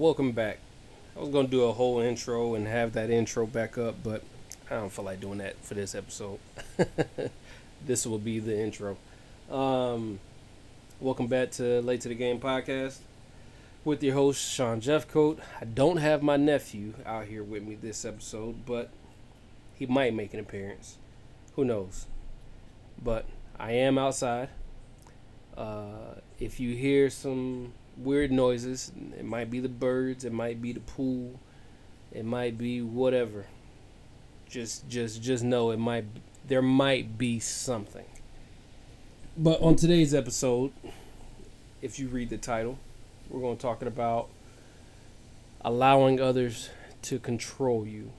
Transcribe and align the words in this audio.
Welcome 0.00 0.32
back. 0.32 0.60
I 1.14 1.20
was 1.20 1.28
gonna 1.28 1.46
do 1.46 1.64
a 1.64 1.72
whole 1.72 2.00
intro 2.00 2.54
and 2.54 2.66
have 2.66 2.94
that 2.94 3.10
intro 3.10 3.44
back 3.44 3.76
up, 3.76 3.96
but 4.02 4.22
I 4.70 4.76
don't 4.76 4.90
feel 4.90 5.04
like 5.04 5.20
doing 5.20 5.36
that 5.40 5.62
for 5.62 5.74
this 5.74 5.94
episode. 5.94 6.38
this 7.86 8.06
will 8.06 8.18
be 8.18 8.38
the 8.38 8.58
intro. 8.58 8.96
Um, 9.50 10.18
welcome 11.00 11.26
back 11.26 11.50
to 11.50 11.82
Late 11.82 12.00
to 12.00 12.08
the 12.08 12.14
Game 12.14 12.40
podcast 12.40 13.00
with 13.84 14.02
your 14.02 14.14
host 14.14 14.40
Sean 14.40 14.80
Jeffcoat. 14.80 15.38
I 15.60 15.66
don't 15.66 15.98
have 15.98 16.22
my 16.22 16.38
nephew 16.38 16.94
out 17.04 17.26
here 17.26 17.42
with 17.42 17.62
me 17.62 17.74
this 17.74 18.06
episode, 18.06 18.64
but 18.64 18.88
he 19.74 19.84
might 19.84 20.14
make 20.14 20.32
an 20.32 20.40
appearance. 20.40 20.96
Who 21.56 21.64
knows? 21.66 22.06
But 23.04 23.26
I 23.58 23.72
am 23.72 23.98
outside. 23.98 24.48
Uh, 25.54 26.14
if 26.38 26.58
you 26.58 26.74
hear 26.74 27.10
some 27.10 27.74
weird 27.96 28.30
noises. 28.30 28.92
It 29.18 29.24
might 29.24 29.50
be 29.50 29.60
the 29.60 29.68
birds, 29.68 30.24
it 30.24 30.32
might 30.32 30.60
be 30.60 30.72
the 30.72 30.80
pool, 30.80 31.38
it 32.12 32.24
might 32.24 32.58
be 32.58 32.80
whatever. 32.80 33.46
Just 34.48 34.88
just 34.88 35.22
just 35.22 35.44
know 35.44 35.70
it 35.70 35.78
might 35.78 36.04
there 36.46 36.62
might 36.62 37.16
be 37.16 37.38
something. 37.38 38.06
But 39.36 39.62
on 39.62 39.76
today's 39.76 40.12
episode, 40.12 40.72
if 41.80 41.98
you 41.98 42.08
read 42.08 42.30
the 42.30 42.36
title, 42.36 42.78
we're 43.28 43.40
going 43.40 43.56
to 43.56 43.62
talking 43.62 43.88
about 43.88 44.28
allowing 45.60 46.20
others 46.20 46.70
to 47.02 47.18
control 47.18 47.86
you. 47.86 48.10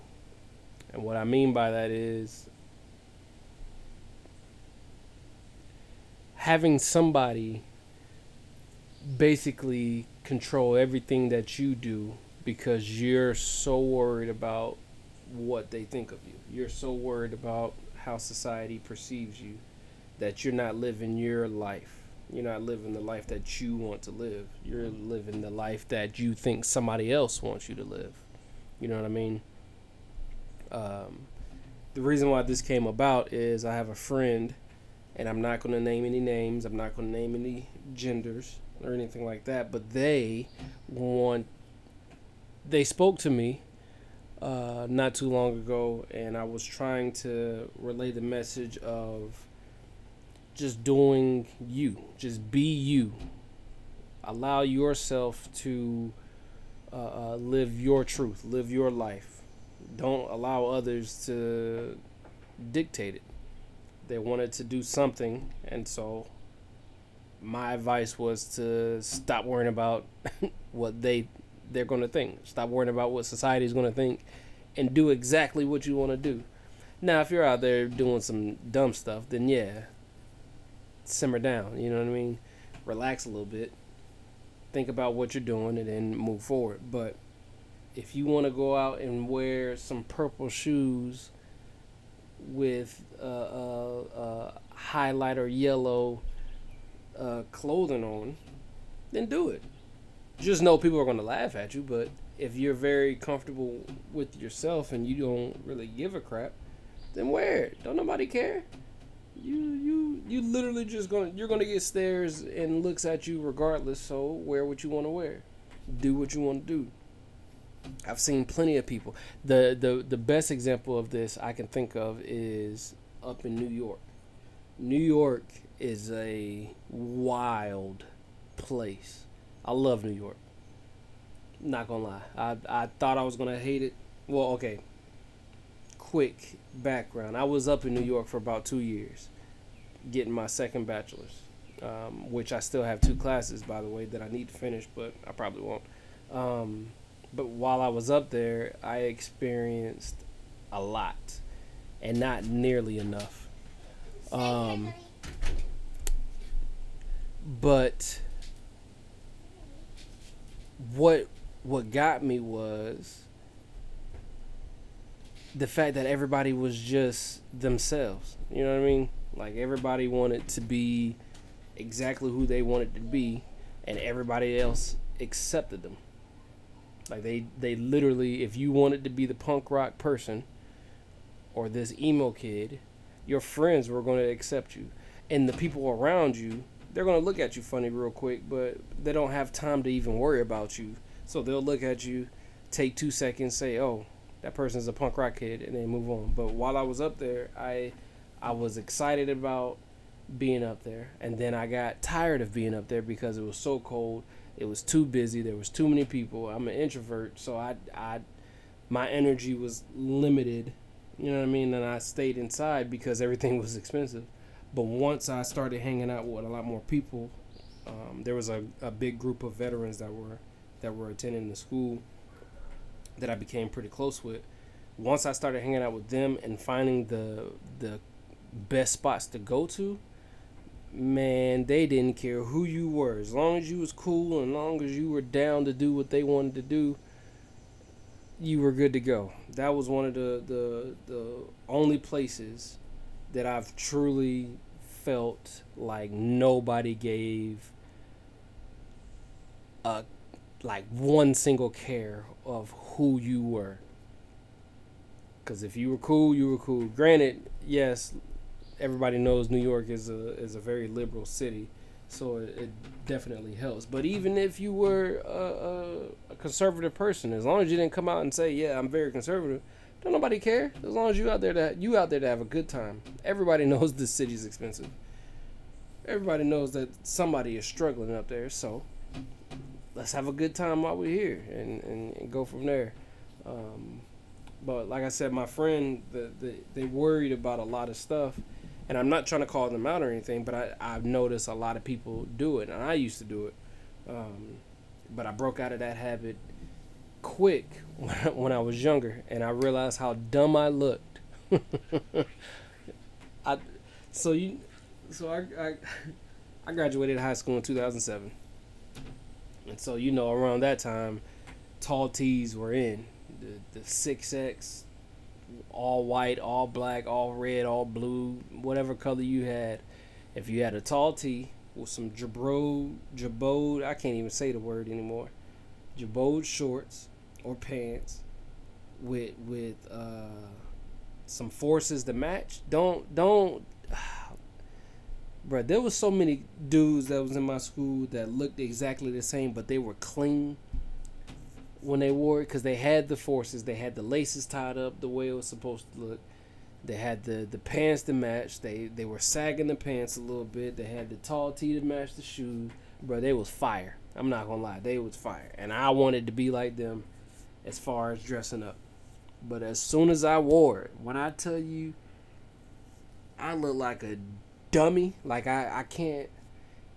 And 0.93 1.03
what 1.03 1.17
I 1.17 1.23
mean 1.23 1.53
by 1.53 1.71
that 1.71 1.91
is 1.91 2.49
having 6.35 6.79
somebody 6.79 7.61
basically 9.17 10.05
control 10.23 10.75
everything 10.75 11.29
that 11.29 11.59
you 11.59 11.75
do 11.75 12.13
because 12.43 13.01
you're 13.01 13.35
so 13.35 13.79
worried 13.79 14.29
about 14.29 14.77
what 15.33 15.71
they 15.71 15.83
think 15.83 16.11
of 16.11 16.19
you. 16.25 16.33
You're 16.51 16.69
so 16.69 16.91
worried 16.91 17.33
about 17.33 17.73
how 17.95 18.17
society 18.17 18.79
perceives 18.79 19.39
you 19.41 19.57
that 20.19 20.43
you're 20.43 20.53
not 20.53 20.75
living 20.75 21.17
your 21.17 21.47
life. 21.47 21.97
You're 22.31 22.43
not 22.43 22.61
living 22.61 22.93
the 22.93 23.01
life 23.01 23.27
that 23.27 23.59
you 23.59 23.75
want 23.75 24.03
to 24.03 24.11
live. 24.11 24.47
You're 24.63 24.87
living 24.87 25.41
the 25.41 25.49
life 25.49 25.87
that 25.89 26.19
you 26.19 26.33
think 26.33 26.63
somebody 26.63 27.11
else 27.11 27.41
wants 27.41 27.67
you 27.67 27.75
to 27.75 27.83
live. 27.83 28.13
You 28.79 28.87
know 28.87 28.95
what 28.95 29.05
I 29.05 29.09
mean? 29.09 29.41
Um, 30.71 31.19
the 31.93 32.01
reason 32.01 32.29
why 32.29 32.41
this 32.43 32.61
came 32.61 32.87
about 32.87 33.33
is 33.33 33.65
I 33.65 33.73
have 33.73 33.89
a 33.89 33.95
friend, 33.95 34.53
and 35.15 35.27
I'm 35.27 35.41
not 35.41 35.59
going 35.59 35.73
to 35.73 35.81
name 35.81 36.05
any 36.05 36.21
names, 36.21 36.63
I'm 36.63 36.77
not 36.77 36.95
going 36.95 37.11
to 37.11 37.19
name 37.19 37.35
any 37.35 37.67
genders 37.93 38.59
or 38.83 38.93
anything 38.93 39.25
like 39.25 39.45
that, 39.45 39.71
but 39.71 39.91
they 39.91 40.47
want 40.87 41.45
they 42.67 42.83
spoke 42.83 43.17
to 43.19 43.29
me 43.29 43.61
uh, 44.41 44.87
not 44.89 45.15
too 45.15 45.29
long 45.29 45.53
ago, 45.57 46.05
and 46.11 46.37
I 46.37 46.43
was 46.43 46.63
trying 46.63 47.11
to 47.13 47.69
relay 47.77 48.11
the 48.11 48.21
message 48.21 48.77
of 48.79 49.45
just 50.53 50.83
doing 50.83 51.47
you, 51.59 51.97
just 52.17 52.51
be 52.51 52.61
you. 52.61 53.13
Allow 54.23 54.61
yourself 54.61 55.49
to 55.55 56.13
uh, 56.91 56.95
uh, 56.95 57.35
live 57.35 57.79
your 57.79 58.03
truth, 58.03 58.43
live 58.43 58.71
your 58.71 58.91
life. 58.91 59.41
Don't 59.95 60.29
allow 60.29 60.65
others 60.65 61.25
to 61.25 61.97
dictate 62.71 63.15
it. 63.15 63.21
They 64.07 64.17
wanted 64.17 64.51
to 64.53 64.63
do 64.63 64.83
something, 64.83 65.51
and 65.63 65.87
so 65.87 66.27
my 67.41 67.73
advice 67.73 68.17
was 68.19 68.45
to 68.55 69.01
stop 69.01 69.45
worrying 69.45 69.67
about 69.67 70.05
what 70.71 71.01
they 71.01 71.27
they're 71.71 71.85
going 71.85 72.01
to 72.01 72.07
think. 72.07 72.39
Stop 72.43 72.69
worrying 72.69 72.89
about 72.89 73.11
what 73.11 73.25
society 73.25 73.65
is 73.65 73.73
going 73.73 73.85
to 73.85 73.91
think, 73.91 74.23
and 74.77 74.93
do 74.93 75.09
exactly 75.09 75.65
what 75.65 75.85
you 75.85 75.95
want 75.95 76.11
to 76.11 76.17
do. 76.17 76.43
Now, 77.01 77.21
if 77.21 77.31
you're 77.31 77.43
out 77.43 77.61
there 77.61 77.87
doing 77.87 78.21
some 78.21 78.55
dumb 78.55 78.93
stuff, 78.93 79.23
then 79.29 79.49
yeah, 79.49 79.83
simmer 81.03 81.39
down. 81.39 81.79
You 81.79 81.89
know 81.89 81.97
what 81.97 82.07
I 82.07 82.11
mean? 82.11 82.39
Relax 82.85 83.25
a 83.25 83.29
little 83.29 83.45
bit. 83.45 83.73
Think 84.71 84.87
about 84.87 85.15
what 85.15 85.33
you're 85.33 85.41
doing, 85.41 85.77
and 85.77 85.87
then 85.87 86.15
move 86.15 86.43
forward. 86.43 86.79
But 86.91 87.15
if 87.95 88.15
you 88.15 88.25
want 88.25 88.45
to 88.45 88.51
go 88.51 88.75
out 88.75 89.01
and 89.01 89.27
wear 89.27 89.75
some 89.75 90.03
purple 90.03 90.49
shoes 90.49 91.29
with 92.39 93.03
a, 93.19 93.25
a, 93.25 94.01
a 94.01 94.53
highlighter 94.91 95.47
yellow 95.51 96.21
uh, 97.21 97.43
clothing 97.51 98.03
on, 98.03 98.35
then 99.11 99.27
do 99.27 99.49
it. 99.49 99.63
Just 100.39 100.61
know 100.61 100.77
people 100.77 100.99
are 100.99 101.05
going 101.05 101.17
to 101.17 101.23
laugh 101.23 101.55
at 101.55 101.75
you, 101.75 101.83
but 101.83 102.09
if 102.39 102.55
you're 102.55 102.73
very 102.73 103.15
comfortable 103.15 103.85
with 104.11 104.35
yourself 104.35 104.91
and 104.91 105.05
you 105.05 105.15
don't 105.15 105.55
really 105.63 105.85
give 105.85 106.15
a 106.15 106.19
crap, 106.19 106.53
then 107.13 107.29
wear 107.29 107.65
it. 107.65 107.83
Don't 107.83 107.95
nobody 107.95 108.25
care. 108.25 108.63
You 109.35 109.55
you 109.55 110.23
you 110.27 110.41
literally 110.41 110.85
just 110.85 111.09
gonna 111.09 111.31
you're 111.35 111.47
gonna 111.47 111.65
get 111.65 111.81
stares 111.81 112.41
and 112.41 112.83
looks 112.83 113.05
at 113.05 113.27
you 113.27 113.41
regardless. 113.41 113.99
So 113.99 114.25
wear 114.25 114.65
what 114.65 114.83
you 114.83 114.89
want 114.89 115.05
to 115.05 115.09
wear, 115.09 115.43
do 115.99 116.15
what 116.15 116.33
you 116.33 116.41
want 116.41 116.67
to 116.67 116.73
do. 116.73 116.91
I've 118.07 118.19
seen 118.19 118.45
plenty 118.45 118.77
of 118.77 118.85
people. 118.85 119.15
The 119.45 119.75
the 119.79 120.05
the 120.07 120.17
best 120.17 120.51
example 120.51 120.97
of 120.97 121.09
this 121.09 121.37
I 121.41 121.53
can 121.53 121.67
think 121.67 121.95
of 121.95 122.21
is 122.23 122.95
up 123.23 123.45
in 123.45 123.55
New 123.55 123.69
York. 123.69 123.99
New 124.77 124.99
York 124.99 125.43
is 125.81 126.11
a 126.11 126.69
wild 126.89 128.05
place. 128.55 129.23
I 129.65 129.71
love 129.71 130.03
New 130.03 130.13
York. 130.13 130.37
Not 131.59 131.87
gonna 131.87 132.03
lie. 132.03 132.21
I 132.37 132.57
I 132.69 132.89
thought 132.99 133.17
I 133.17 133.23
was 133.23 133.35
gonna 133.35 133.57
hate 133.57 133.81
it. 133.81 133.93
Well, 134.27 134.49
okay. 134.51 134.79
Quick 135.97 136.57
background. 136.73 137.35
I 137.35 137.45
was 137.45 137.67
up 137.67 137.85
in 137.85 137.93
New 137.95 138.01
York 138.01 138.27
for 138.27 138.37
about 138.37 138.65
two 138.65 138.79
years, 138.79 139.29
getting 140.11 140.31
my 140.31 140.47
second 140.47 140.85
bachelor's, 140.85 141.41
um, 141.81 142.31
which 142.31 142.51
I 142.51 142.59
still 142.59 142.83
have 142.83 143.01
two 143.01 143.15
classes, 143.15 143.63
by 143.63 143.81
the 143.81 143.87
way, 143.87 144.05
that 144.05 144.21
I 144.21 144.27
need 144.27 144.49
to 144.49 144.53
finish, 144.53 144.87
but 144.95 145.13
I 145.25 145.31
probably 145.31 145.61
won't. 145.61 145.83
Um, 146.31 146.87
but 147.33 147.47
while 147.47 147.81
I 147.81 147.87
was 147.87 148.11
up 148.11 148.29
there, 148.29 148.75
I 148.83 148.99
experienced 148.99 150.15
a 150.71 150.81
lot, 150.81 151.39
and 152.01 152.19
not 152.19 152.45
nearly 152.45 152.99
enough. 152.99 153.47
Um, 154.31 154.93
but 157.45 158.21
what 160.93 161.27
what 161.63 161.91
got 161.91 162.23
me 162.23 162.39
was 162.39 163.23
the 165.53 165.67
fact 165.67 165.95
that 165.95 166.05
everybody 166.05 166.53
was 166.53 166.79
just 166.79 167.41
themselves. 167.57 168.37
You 168.49 168.63
know 168.63 168.73
what 168.73 168.81
I 168.81 168.85
mean? 168.85 169.09
Like 169.35 169.55
everybody 169.55 170.07
wanted 170.07 170.47
to 170.49 170.61
be 170.61 171.15
exactly 171.75 172.31
who 172.31 172.45
they 172.45 172.61
wanted 172.61 172.93
to 172.95 173.01
be 173.01 173.43
and 173.85 173.97
everybody 173.97 174.59
else 174.59 174.95
accepted 175.19 175.83
them. 175.83 175.97
Like 177.09 177.23
they 177.23 177.45
they 177.59 177.75
literally 177.75 178.43
if 178.43 178.55
you 178.55 178.71
wanted 178.71 179.03
to 179.03 179.09
be 179.09 179.25
the 179.25 179.35
punk 179.35 179.69
rock 179.71 179.97
person 179.97 180.43
or 181.53 181.67
this 181.69 181.93
emo 181.99 182.31
kid, 182.31 182.79
your 183.25 183.41
friends 183.41 183.89
were 183.89 184.01
going 184.01 184.19
to 184.19 184.29
accept 184.29 184.75
you 184.75 184.89
and 185.29 185.47
the 185.47 185.53
people 185.53 185.89
around 185.89 186.35
you 186.37 186.63
they're 186.93 187.05
gonna 187.05 187.19
look 187.19 187.39
at 187.39 187.55
you 187.55 187.61
funny 187.61 187.89
real 187.89 188.11
quick, 188.11 188.47
but 188.49 188.77
they 189.01 189.11
don't 189.11 189.31
have 189.31 189.51
time 189.51 189.83
to 189.83 189.89
even 189.89 190.17
worry 190.17 190.41
about 190.41 190.77
you. 190.77 190.95
So 191.25 191.41
they'll 191.41 191.61
look 191.61 191.83
at 191.83 192.05
you, 192.05 192.27
take 192.71 192.95
two 192.95 193.11
seconds, 193.11 193.55
say, 193.55 193.79
"Oh, 193.79 194.05
that 194.41 194.53
person's 194.53 194.87
a 194.87 194.93
punk 194.93 195.17
rock 195.17 195.37
kid," 195.37 195.61
and 195.61 195.75
then 195.75 195.87
move 195.87 196.09
on. 196.09 196.33
But 196.35 196.53
while 196.53 196.77
I 196.77 196.81
was 196.81 196.99
up 196.99 197.17
there, 197.17 197.49
I 197.57 197.93
I 198.41 198.51
was 198.51 198.77
excited 198.77 199.29
about 199.29 199.77
being 200.37 200.63
up 200.63 200.83
there, 200.83 201.11
and 201.19 201.37
then 201.37 201.53
I 201.53 201.67
got 201.67 202.01
tired 202.01 202.41
of 202.41 202.53
being 202.53 202.73
up 202.73 202.87
there 202.87 203.01
because 203.01 203.37
it 203.37 203.43
was 203.43 203.57
so 203.57 203.79
cold. 203.79 204.23
It 204.57 204.65
was 204.65 204.81
too 204.83 205.05
busy. 205.05 205.41
There 205.41 205.55
was 205.55 205.69
too 205.69 205.87
many 205.87 206.05
people. 206.05 206.49
I'm 206.49 206.67
an 206.67 206.75
introvert, 206.75 207.39
so 207.39 207.57
I 207.57 207.75
I 207.95 208.21
my 208.89 209.09
energy 209.09 209.53
was 209.53 209.83
limited. 209.95 210.73
You 211.17 211.31
know 211.31 211.37
what 211.37 211.43
I 211.43 211.47
mean? 211.47 211.73
And 211.73 211.85
I 211.85 211.99
stayed 211.99 212.37
inside 212.37 212.89
because 212.89 213.21
everything 213.21 213.57
was 213.61 213.77
expensive. 213.77 214.25
But 214.73 214.83
once 214.83 215.27
I 215.29 215.41
started 215.41 215.81
hanging 215.81 216.09
out 216.09 216.25
with 216.25 216.45
a 216.45 216.49
lot 216.49 216.63
more 216.63 216.79
people, 216.81 217.29
um, 217.85 218.21
there 218.23 218.35
was 218.35 218.49
a, 218.49 218.63
a 218.81 218.91
big 218.91 219.19
group 219.19 219.43
of 219.43 219.55
veterans 219.55 219.97
that 219.97 220.13
were 220.13 220.39
that 220.81 220.95
were 220.95 221.09
attending 221.09 221.49
the 221.49 221.55
school 221.55 222.01
that 223.19 223.29
I 223.29 223.35
became 223.35 223.69
pretty 223.69 223.89
close 223.89 224.23
with. 224.23 224.41
Once 224.97 225.25
I 225.25 225.31
started 225.31 225.61
hanging 225.61 225.81
out 225.81 225.93
with 225.93 226.09
them 226.09 226.37
and 226.43 226.59
finding 226.59 227.05
the 227.07 227.51
the 227.79 227.99
best 228.53 228.93
spots 228.93 229.27
to 229.27 229.39
go 229.39 229.65
to, 229.67 229.99
man, 230.91 231.65
they 231.65 231.85
didn't 231.85 232.17
care 232.17 232.43
who 232.43 232.63
you 232.63 232.89
were. 232.89 233.17
As 233.17 233.33
long 233.33 233.57
as 233.57 233.69
you 233.69 233.79
was 233.79 233.91
cool 233.91 234.41
and 234.41 234.53
long 234.53 234.81
as 234.83 234.95
you 234.95 235.09
were 235.09 235.21
down 235.21 235.65
to 235.65 235.73
do 235.73 235.93
what 235.93 236.09
they 236.09 236.23
wanted 236.23 236.55
to 236.55 236.61
do, 236.61 236.97
you 238.39 238.61
were 238.61 238.71
good 238.71 238.93
to 238.93 238.99
go. 238.99 239.33
That 239.55 239.75
was 239.75 239.89
one 239.89 240.05
of 240.05 240.13
the 240.13 240.41
the, 240.45 240.95
the 241.07 241.43
only 241.67 241.97
places 241.97 242.77
that 243.33 243.45
I've 243.45 243.75
truly 243.75 244.49
felt 244.81 245.61
like 245.75 246.11
nobody 246.11 246.93
gave 246.93 247.71
a 249.83 250.03
like 250.63 250.85
one 250.89 251.33
single 251.33 251.69
care 251.69 252.25
of 252.45 252.71
who 252.71 253.19
you 253.19 253.41
were. 253.41 253.79
Because 255.43 255.63
if 255.63 255.75
you 255.75 255.89
were 255.89 255.97
cool, 255.97 256.35
you 256.35 256.51
were 256.51 256.57
cool. 256.57 256.85
Granted, 256.85 257.49
yes, 257.65 258.13
everybody 258.79 259.17
knows 259.17 259.49
New 259.49 259.61
York 259.61 259.89
is 259.89 260.09
a 260.09 260.37
is 260.37 260.55
a 260.55 260.59
very 260.59 260.87
liberal 260.87 261.25
city, 261.25 261.67
so 262.07 262.37
it, 262.37 262.49
it 262.57 262.69
definitely 263.05 263.55
helps. 263.55 263.85
But 263.85 264.05
even 264.05 264.37
if 264.37 264.59
you 264.59 264.71
were 264.71 265.21
a, 265.25 265.29
a, 265.29 266.33
a, 266.33 266.35
conservative 266.35 266.93
person, 266.93 267.33
as 267.33 267.45
long 267.45 267.61
as 267.61 267.71
you 267.71 267.77
didn't 267.77 267.93
come 267.93 268.07
out 268.07 268.21
and 268.21 268.33
say, 268.33 268.51
"Yeah, 268.51 268.77
I'm 268.77 268.87
very 268.87 269.11
conservative," 269.11 269.61
don't 270.01 270.13
nobody 270.13 270.39
care. 270.39 270.73
As 270.83 270.89
long 270.89 271.09
as 271.09 271.17
you 271.17 271.29
out 271.29 271.41
there 271.41 271.53
to 271.53 271.75
you 271.77 271.97
out 271.97 272.09
there 272.09 272.19
to 272.19 272.27
have 272.27 272.41
a 272.41 272.45
good 272.45 272.67
time. 272.67 273.01
Everybody 273.23 273.65
knows 273.73 273.93
this 273.93 274.11
city's 274.11 274.45
expensive. 274.45 274.89
Everybody 276.05 276.43
knows 276.43 276.71
that 276.73 276.89
somebody 277.05 277.57
is 277.57 277.65
struggling 277.65 278.15
up 278.15 278.27
there, 278.27 278.49
so 278.49 278.81
let's 279.93 280.13
have 280.13 280.27
a 280.27 280.31
good 280.31 280.55
time 280.55 280.81
while 280.81 280.97
we're 280.97 281.09
here 281.09 281.43
and, 281.51 281.83
and, 281.83 282.17
and 282.17 282.31
go 282.31 282.43
from 282.43 282.65
there. 282.65 282.93
Um, 283.45 284.01
but 284.65 284.89
like 284.89 285.03
I 285.03 285.09
said, 285.09 285.31
my 285.31 285.45
friend, 285.45 286.01
the, 286.11 286.31
the, 286.39 286.55
they 286.73 286.85
worried 286.85 287.31
about 287.31 287.59
a 287.59 287.63
lot 287.63 287.87
of 287.87 287.97
stuff, 287.97 288.35
and 288.89 288.97
I'm 288.97 289.09
not 289.09 289.27
trying 289.27 289.41
to 289.41 289.47
call 289.47 289.69
them 289.69 289.85
out 289.85 290.01
or 290.01 290.11
anything, 290.11 290.43
but 290.43 290.55
I, 290.55 290.73
I've 290.79 291.05
noticed 291.05 291.47
a 291.47 291.53
lot 291.53 291.77
of 291.77 291.83
people 291.83 292.27
do 292.35 292.59
it, 292.59 292.69
and 292.69 292.81
I 292.81 292.93
used 292.93 293.19
to 293.19 293.23
do 293.23 293.47
it. 293.47 293.53
Um, 294.09 294.57
but 295.15 295.25
I 295.27 295.31
broke 295.31 295.59
out 295.59 295.71
of 295.71 295.79
that 295.79 295.97
habit 295.97 296.37
quick 297.21 297.69
when 297.97 298.51
I, 298.51 298.59
was 298.59 298.83
younger, 298.83 299.23
and 299.29 299.43
I 299.43 299.49
realized 299.49 299.99
how 299.99 300.13
dumb 300.13 300.55
I 300.55 300.69
looked. 300.69 301.19
I 303.45 303.57
so 304.11 304.31
you 304.31 304.59
so 305.09 305.29
I, 305.29 305.45
I 305.59 305.75
I 306.67 306.73
graduated 306.73 307.19
high 307.19 307.33
school 307.33 307.57
in 307.57 307.63
2007, 307.63 308.31
and 309.67 309.79
so 309.79 309.95
you 309.95 310.11
know 310.11 310.31
around 310.31 310.61
that 310.61 310.79
time, 310.79 311.21
tall 311.79 312.09
tees 312.09 312.55
were 312.55 312.73
in 312.73 313.05
the 313.39 313.79
the 313.79 313.85
six 313.85 314.33
X, 314.33 314.85
all 315.69 316.05
white, 316.05 316.39
all 316.39 316.67
black, 316.67 317.07
all 317.07 317.33
red, 317.33 317.65
all 317.65 317.85
blue, 317.85 318.39
whatever 318.51 318.95
color 318.95 319.21
you 319.21 319.45
had. 319.45 319.81
If 320.33 320.49
you 320.49 320.63
had 320.63 320.73
a 320.73 320.81
tall 320.81 321.13
tee 321.13 321.51
with 321.75 321.89
some 321.89 322.11
jabode, 322.11 322.95
jabode, 323.15 323.83
I 323.83 323.93
can't 323.93 324.15
even 324.15 324.29
say 324.29 324.51
the 324.51 324.59
word 324.59 324.87
anymore. 324.87 325.29
Jabode 325.97 326.45
shorts 326.45 327.09
or 327.43 327.55
pants 327.55 328.21
with 329.01 329.31
with 329.47 329.75
uh, 329.91 330.25
some 331.25 331.49
forces 331.49 332.03
to 332.05 332.13
match. 332.13 332.59
Don't 332.69 333.13
don't 333.13 333.65
bro, 335.45 335.63
there 335.63 335.81
was 335.81 335.95
so 335.95 336.11
many 336.11 336.43
dudes 336.69 337.07
that 337.07 337.21
was 337.21 337.35
in 337.35 337.43
my 337.43 337.57
school 337.57 338.07
that 338.11 338.31
looked 338.31 338.59
exactly 338.59 339.11
the 339.11 339.21
same, 339.21 339.51
but 339.51 339.67
they 339.67 339.77
were 339.77 339.95
clean 339.95 340.57
when 341.81 341.99
they 341.99 342.11
wore 342.11 342.41
it 342.41 342.47
because 342.47 342.63
they 342.63 342.75
had 342.75 343.07
the 343.07 343.17
forces. 343.17 343.63
They 343.63 343.75
had 343.75 343.95
the 343.95 344.03
laces 344.03 344.45
tied 344.45 344.77
up 344.77 345.01
the 345.01 345.07
way 345.07 345.29
it 345.29 345.33
was 345.33 345.47
supposed 345.47 345.91
to 345.93 345.99
look. 345.99 346.19
They 346.83 346.95
had 346.95 347.23
the, 347.23 347.47
the 347.49 347.59
pants 347.59 348.03
to 348.03 348.13
match. 348.13 348.61
They 348.61 348.87
they 348.87 349.05
were 349.05 349.19
sagging 349.19 349.67
the 349.67 349.75
pants 349.75 350.17
a 350.17 350.21
little 350.21 350.45
bit. 350.45 350.77
They 350.77 350.85
had 350.85 351.09
the 351.09 351.15
tall 351.17 351.51
tee 351.51 351.79
to 351.79 351.85
match 351.85 352.15
the 352.15 352.21
shoes. 352.21 352.71
Bro, 353.03 353.21
they 353.21 353.33
was 353.33 353.49
fire. 353.49 353.97
I'm 354.15 354.29
not 354.29 354.47
gonna 354.47 354.61
lie, 354.61 354.79
they 354.79 354.97
was 354.97 355.15
fire, 355.15 355.51
and 355.57 355.71
I 355.71 355.89
wanted 355.91 356.25
to 356.25 356.31
be 356.31 356.51
like 356.51 356.75
them 356.75 357.03
as 357.65 357.79
far 357.79 358.11
as 358.11 358.23
dressing 358.23 358.63
up. 358.63 358.77
But 359.41 359.63
as 359.63 359.79
soon 359.79 360.09
as 360.09 360.23
I 360.23 360.37
wore 360.37 360.81
it, 360.81 360.91
when 361.01 361.17
I 361.17 361.31
tell 361.31 361.57
you, 361.57 361.93
I 363.39 363.53
look 363.55 363.75
like 363.75 364.03
a 364.03 364.17
dummy. 364.69 365.13
Like 365.23 365.47
I, 365.47 365.79
I 365.79 365.83
can't. 365.83 366.29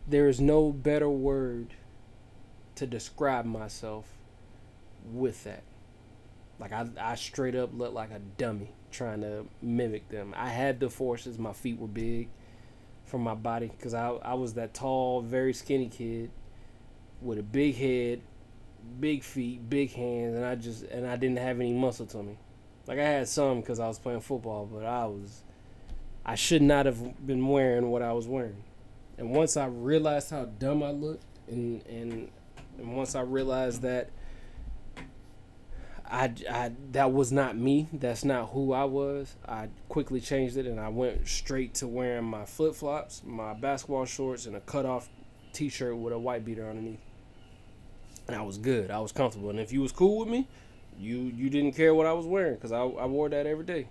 There 0.07 0.29
is 0.29 0.41
no 0.41 0.71
better 0.71 1.09
word 1.09 1.75
to 2.77 2.87
describe 2.87 3.47
myself 3.47 4.07
with 5.13 5.45
that. 5.45 5.63
Like 6.59 6.73
I, 6.73 6.87
I 7.01 7.15
straight 7.15 7.55
up 7.55 7.71
look 7.73 7.95
like 7.95 8.11
a 8.11 8.19
dummy 8.19 8.71
trying 8.91 9.23
to 9.23 9.47
mimic 9.61 10.09
them. 10.09 10.35
I 10.37 10.51
had 10.51 10.81
the 10.81 10.91
forces. 10.91 11.39
My 11.39 11.53
feet 11.53 11.79
were 11.79 11.89
big 11.89 12.29
from 13.05 13.23
my 13.23 13.35
body 13.35 13.69
because 13.77 13.95
I, 13.95 14.09
I 14.09 14.35
was 14.35 14.55
that 14.55 14.75
tall, 14.75 15.21
very 15.21 15.53
skinny 15.53 15.89
kid 15.89 16.31
with 17.21 17.39
a 17.39 17.43
big 17.43 17.77
head, 17.77 18.21
big 19.01 19.23
feet, 19.23 19.69
big 19.69 19.93
hands, 19.93 20.37
and 20.37 20.45
I 20.45 20.55
just 20.55 20.85
and 20.85 21.07
I 21.07 21.17
didn't 21.17 21.39
have 21.39 21.61
any 21.61 21.73
muscle 21.73 22.07
to 22.07 22.23
me. 22.23 22.39
Like 22.87 22.99
I 22.99 23.05
had 23.05 23.29
some 23.29 23.61
because 23.61 23.81
I 23.81 23.89
was 23.89 23.99
playing 23.99 24.21
football, 24.21 24.67
but 24.67 24.85
I 24.85 25.07
was 25.07 25.43
I 26.25 26.35
should 26.35 26.63
not 26.63 26.87
have 26.87 27.27
been 27.27 27.47
wearing 27.47 27.91
what 27.91 28.03
I 28.03 28.13
was 28.13 28.27
wearing. 28.27 28.63
And 29.19 29.31
once 29.31 29.57
I 29.57 29.67
realized 29.67 30.31
how 30.31 30.47
dumb 30.47 30.83
I 30.83 30.91
looked, 30.91 31.25
and 31.49 31.85
and, 31.87 32.31
and 32.79 32.97
once 32.97 33.15
I 33.15 33.21
realized 33.21 33.83
that 33.83 34.11
I, 36.07 36.33
I 36.51 36.73
that 36.93 37.13
was 37.13 37.33
not 37.33 37.57
me, 37.57 37.89
that's 37.93 38.25
not 38.25 38.51
who 38.51 38.73
I 38.73 38.85
was, 38.85 39.37
I 39.47 39.69
quickly 39.89 40.21
changed 40.21 40.57
it 40.57 40.67
and 40.67 40.79
I 40.79 40.89
went 40.89 41.27
straight 41.27 41.75
to 41.77 41.89
wearing 41.89 42.25
my 42.25 42.45
flip 42.45 42.75
flops, 42.75 43.23
my 43.25 43.55
basketball 43.55 44.05
shorts, 44.05 44.47
and 44.47 44.55
a 44.55 44.61
cut 44.61 44.87
off 44.87 45.09
t 45.53 45.69
shirt 45.69 45.97
with 45.97 46.13
a 46.13 46.19
white 46.19 46.45
beater 46.45 46.69
underneath. 46.69 47.04
And 48.27 48.37
I 48.37 48.43
was 48.43 48.59
good. 48.59 48.91
I 48.91 49.01
was 49.01 49.13
comfortable. 49.13 49.51
And 49.51 49.61
if 49.61 49.73
you 49.73 49.81
was 49.81 49.93
cool 49.93 50.19
with 50.21 50.29
me, 50.29 50.47
you 50.99 51.33
you 51.37 51.51
didn't 51.51 51.73
care 51.73 51.95
what 51.95 52.07
I 52.07 52.13
was 52.13 52.27
wearing 52.27 52.55
because 52.55 52.73
I, 52.73 52.81
I 52.81 53.07
wore 53.07 53.29
that 53.29 53.47
every 53.47 53.65
day. 53.65 53.89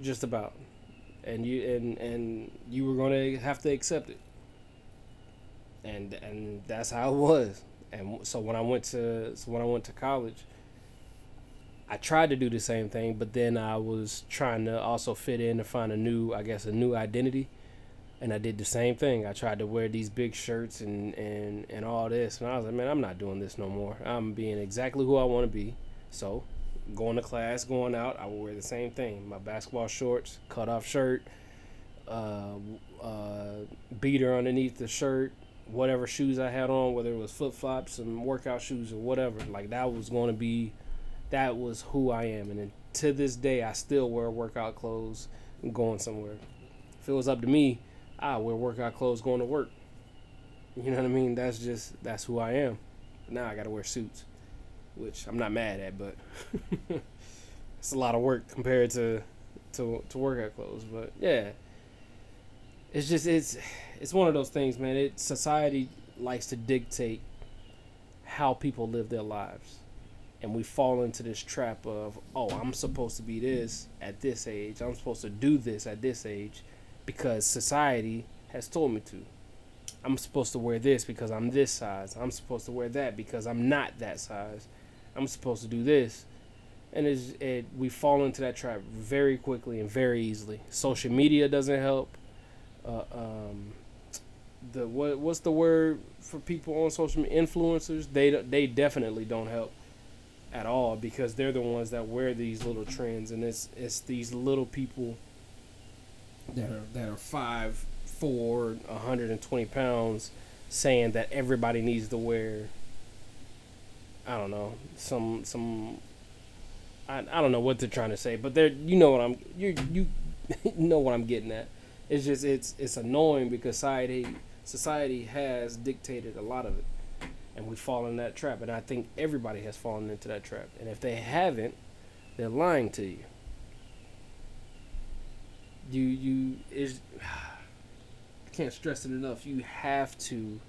Just 0.00 0.24
about 0.24 0.54
and 1.24 1.46
you 1.46 1.74
and 1.74 1.98
and 1.98 2.50
you 2.68 2.84
were 2.86 2.94
gonna 2.94 3.38
have 3.38 3.60
to 3.62 3.70
accept 3.70 4.10
it. 4.10 4.18
And 5.84 6.14
and 6.14 6.62
that's 6.66 6.90
how 6.90 7.12
it 7.12 7.16
was. 7.16 7.62
And 7.92 8.26
so 8.26 8.40
when 8.40 8.56
I 8.56 8.60
went 8.60 8.84
to 8.84 9.36
so 9.36 9.50
when 9.50 9.62
I 9.62 9.64
went 9.64 9.84
to 9.84 9.92
college, 9.92 10.44
I 11.88 11.96
tried 11.96 12.30
to 12.30 12.36
do 12.36 12.50
the 12.50 12.60
same 12.60 12.88
thing, 12.88 13.14
but 13.14 13.32
then 13.32 13.56
I 13.56 13.76
was 13.76 14.24
trying 14.28 14.64
to 14.66 14.80
also 14.80 15.14
fit 15.14 15.40
in 15.40 15.58
to 15.58 15.64
find 15.64 15.92
a 15.92 15.96
new, 15.96 16.32
I 16.32 16.42
guess, 16.42 16.66
a 16.66 16.72
new 16.72 16.94
identity. 16.94 17.48
And 18.24 18.32
I 18.32 18.38
did 18.38 18.56
the 18.56 18.64
same 18.64 18.96
thing. 18.96 19.26
I 19.26 19.34
tried 19.34 19.58
to 19.58 19.66
wear 19.66 19.86
these 19.86 20.08
big 20.08 20.34
shirts 20.34 20.80
and, 20.80 21.12
and, 21.12 21.66
and 21.68 21.84
all 21.84 22.08
this. 22.08 22.40
And 22.40 22.48
I 22.48 22.56
was 22.56 22.64
like, 22.64 22.72
man, 22.72 22.88
I'm 22.88 23.02
not 23.02 23.18
doing 23.18 23.38
this 23.38 23.58
no 23.58 23.68
more. 23.68 23.98
I'm 24.02 24.32
being 24.32 24.56
exactly 24.56 25.04
who 25.04 25.18
I 25.18 25.24
want 25.24 25.44
to 25.44 25.52
be. 25.52 25.76
So 26.10 26.42
going 26.94 27.16
to 27.16 27.22
class, 27.22 27.64
going 27.64 27.94
out, 27.94 28.18
I 28.18 28.24
would 28.24 28.42
wear 28.42 28.54
the 28.54 28.62
same 28.62 28.92
thing: 28.92 29.28
my 29.28 29.36
basketball 29.36 29.88
shorts, 29.88 30.38
cut 30.48 30.70
off 30.70 30.86
shirt, 30.86 31.22
uh, 32.08 32.54
uh, 33.02 33.56
beater 34.00 34.34
underneath 34.34 34.78
the 34.78 34.88
shirt, 34.88 35.32
whatever 35.66 36.06
shoes 36.06 36.38
I 36.38 36.48
had 36.48 36.70
on, 36.70 36.94
whether 36.94 37.10
it 37.10 37.18
was 37.18 37.30
flip 37.30 37.52
flops 37.52 37.98
and 37.98 38.24
workout 38.24 38.62
shoes 38.62 38.90
or 38.90 38.96
whatever. 38.96 39.38
Like 39.50 39.68
that 39.68 39.92
was 39.92 40.08
going 40.08 40.28
to 40.28 40.38
be, 40.38 40.72
that 41.28 41.58
was 41.58 41.82
who 41.88 42.10
I 42.10 42.24
am, 42.24 42.50
and 42.50 42.72
to 42.94 43.12
this 43.12 43.36
day, 43.36 43.62
I 43.62 43.72
still 43.72 44.08
wear 44.08 44.30
workout 44.30 44.76
clothes 44.76 45.28
going 45.74 45.98
somewhere. 45.98 46.36
If 47.02 47.08
it 47.10 47.12
was 47.12 47.28
up 47.28 47.42
to 47.42 47.46
me, 47.46 47.80
Ah, 48.20 48.34
I 48.34 48.36
wear 48.38 48.54
workout 48.54 48.94
clothes 48.94 49.20
going 49.20 49.40
to 49.40 49.44
work. 49.44 49.70
You 50.76 50.90
know 50.90 50.96
what 50.96 51.06
I 51.06 51.08
mean? 51.08 51.34
That's 51.34 51.58
just 51.58 52.02
that's 52.02 52.24
who 52.24 52.38
I 52.38 52.52
am. 52.52 52.78
Now 53.28 53.46
I 53.46 53.54
got 53.54 53.64
to 53.64 53.70
wear 53.70 53.84
suits 53.84 54.24
which 54.96 55.26
I'm 55.26 55.38
not 55.38 55.52
mad 55.52 55.80
at, 55.80 55.98
but 55.98 56.16
it's 57.78 57.92
a 57.92 57.98
lot 57.98 58.14
of 58.14 58.20
work 58.20 58.48
compared 58.48 58.90
to 58.90 59.22
to 59.72 60.02
to 60.08 60.18
workout 60.18 60.54
clothes. 60.54 60.84
But 60.84 61.12
yeah, 61.18 61.50
it's 62.92 63.08
just 63.08 63.26
it's 63.26 63.56
it's 64.00 64.14
one 64.14 64.28
of 64.28 64.34
those 64.34 64.50
things, 64.50 64.78
man. 64.78 64.96
It 64.96 65.18
society 65.18 65.88
likes 66.18 66.46
to 66.46 66.56
dictate 66.56 67.20
how 68.24 68.54
people 68.54 68.88
live 68.88 69.08
their 69.08 69.22
lives. 69.22 69.78
And 70.42 70.54
we 70.54 70.62
fall 70.62 71.04
into 71.04 71.22
this 71.22 71.42
trap 71.42 71.86
of, 71.86 72.18
oh, 72.36 72.50
I'm 72.50 72.74
supposed 72.74 73.16
to 73.16 73.22
be 73.22 73.40
this 73.40 73.88
at 74.02 74.20
this 74.20 74.46
age. 74.46 74.82
I'm 74.82 74.94
supposed 74.94 75.22
to 75.22 75.30
do 75.30 75.56
this 75.56 75.86
at 75.86 76.02
this 76.02 76.26
age 76.26 76.62
because 77.06 77.46
society 77.46 78.24
has 78.48 78.68
told 78.68 78.92
me 78.92 79.00
to. 79.00 79.24
I'm 80.04 80.18
supposed 80.18 80.52
to 80.52 80.58
wear 80.58 80.78
this 80.78 81.04
because 81.04 81.30
I'm 81.30 81.50
this 81.50 81.70
size. 81.70 82.16
I'm 82.16 82.30
supposed 82.30 82.66
to 82.66 82.72
wear 82.72 82.88
that 82.90 83.16
because 83.16 83.46
I'm 83.46 83.68
not 83.68 83.98
that 83.98 84.20
size. 84.20 84.68
I'm 85.16 85.26
supposed 85.26 85.62
to 85.62 85.68
do 85.68 85.82
this, 85.82 86.24
and 86.92 87.06
it's, 87.06 87.30
it 87.40 87.66
we 87.76 87.88
fall 87.88 88.24
into 88.24 88.40
that 88.42 88.56
trap 88.56 88.80
very 88.80 89.38
quickly 89.38 89.80
and 89.80 89.90
very 89.90 90.22
easily. 90.22 90.60
Social 90.70 91.12
media 91.12 91.48
doesn't 91.48 91.80
help. 91.80 92.16
Uh, 92.84 93.04
um, 93.12 93.72
the 94.72 94.86
what 94.86 95.18
what's 95.18 95.40
the 95.40 95.52
word 95.52 96.00
for 96.20 96.38
people 96.40 96.84
on 96.84 96.90
social 96.90 97.22
media? 97.22 97.42
Influencers. 97.42 98.06
They 98.12 98.30
they 98.30 98.66
definitely 98.66 99.24
don't 99.24 99.48
help 99.48 99.72
at 100.52 100.66
all 100.66 100.96
because 100.96 101.34
they're 101.34 101.52
the 101.52 101.60
ones 101.60 101.90
that 101.90 102.06
wear 102.08 102.34
these 102.34 102.64
little 102.64 102.84
trends, 102.84 103.30
and 103.30 103.42
it's 103.44 103.68
it's 103.76 104.00
these 104.00 104.32
little 104.34 104.66
people 104.66 105.16
that 106.54 106.70
are 106.70 106.82
that 106.92 107.08
are 107.08 107.16
five, 107.16 107.84
four, 108.04 108.76
120 108.86 109.64
pounds, 109.66 110.30
saying 110.68 111.12
that 111.12 111.32
everybody 111.32 111.80
needs 111.82 112.08
to 112.08 112.16
wear 112.16 112.68
I 114.26 114.38
don't 114.38 114.50
know 114.50 114.74
some 114.96 115.44
some 115.44 115.98
I, 117.08 117.18
I 117.18 117.40
don't 117.42 117.52
know 117.52 117.60
what 117.60 117.78
they're 117.78 117.88
trying 117.88 118.10
to 118.10 118.16
say, 118.16 118.36
but 118.36 118.54
they're 118.54 118.68
you 118.68 118.96
know 118.96 119.10
what 119.10 119.20
I'm 119.20 119.36
you 119.56 119.74
you 119.92 120.06
know 120.76 120.98
what 120.98 121.14
I'm 121.14 121.26
getting 121.26 121.52
at. 121.52 121.68
It's 122.08 122.24
just 122.24 122.44
it's 122.44 122.74
it's 122.78 122.96
annoying 122.96 123.50
because 123.50 123.76
society 123.76 124.26
society 124.64 125.24
has 125.24 125.76
dictated 125.76 126.36
a 126.36 126.42
lot 126.42 126.64
of 126.64 126.78
it, 126.78 126.84
and 127.56 127.66
we 127.66 127.76
fall 127.76 128.06
in 128.06 128.16
that 128.16 128.34
trap. 128.34 128.62
And 128.62 128.70
I 128.70 128.80
think 128.80 129.08
everybody 129.18 129.62
has 129.62 129.76
fallen 129.76 130.08
into 130.08 130.28
that 130.28 130.42
trap. 130.42 130.68
And 130.80 130.88
if 130.88 131.00
they 131.00 131.16
haven't, 131.16 131.74
they're 132.36 132.48
lying 132.48 132.90
to 132.90 133.04
you. 133.04 133.24
You 135.90 136.02
you 136.02 136.56
is 136.70 137.00
I 137.20 138.50
can't 138.52 138.72
stress 138.72 139.04
it 139.04 139.10
enough. 139.10 139.46
You 139.46 139.62
have 139.62 140.16
to 140.18 140.60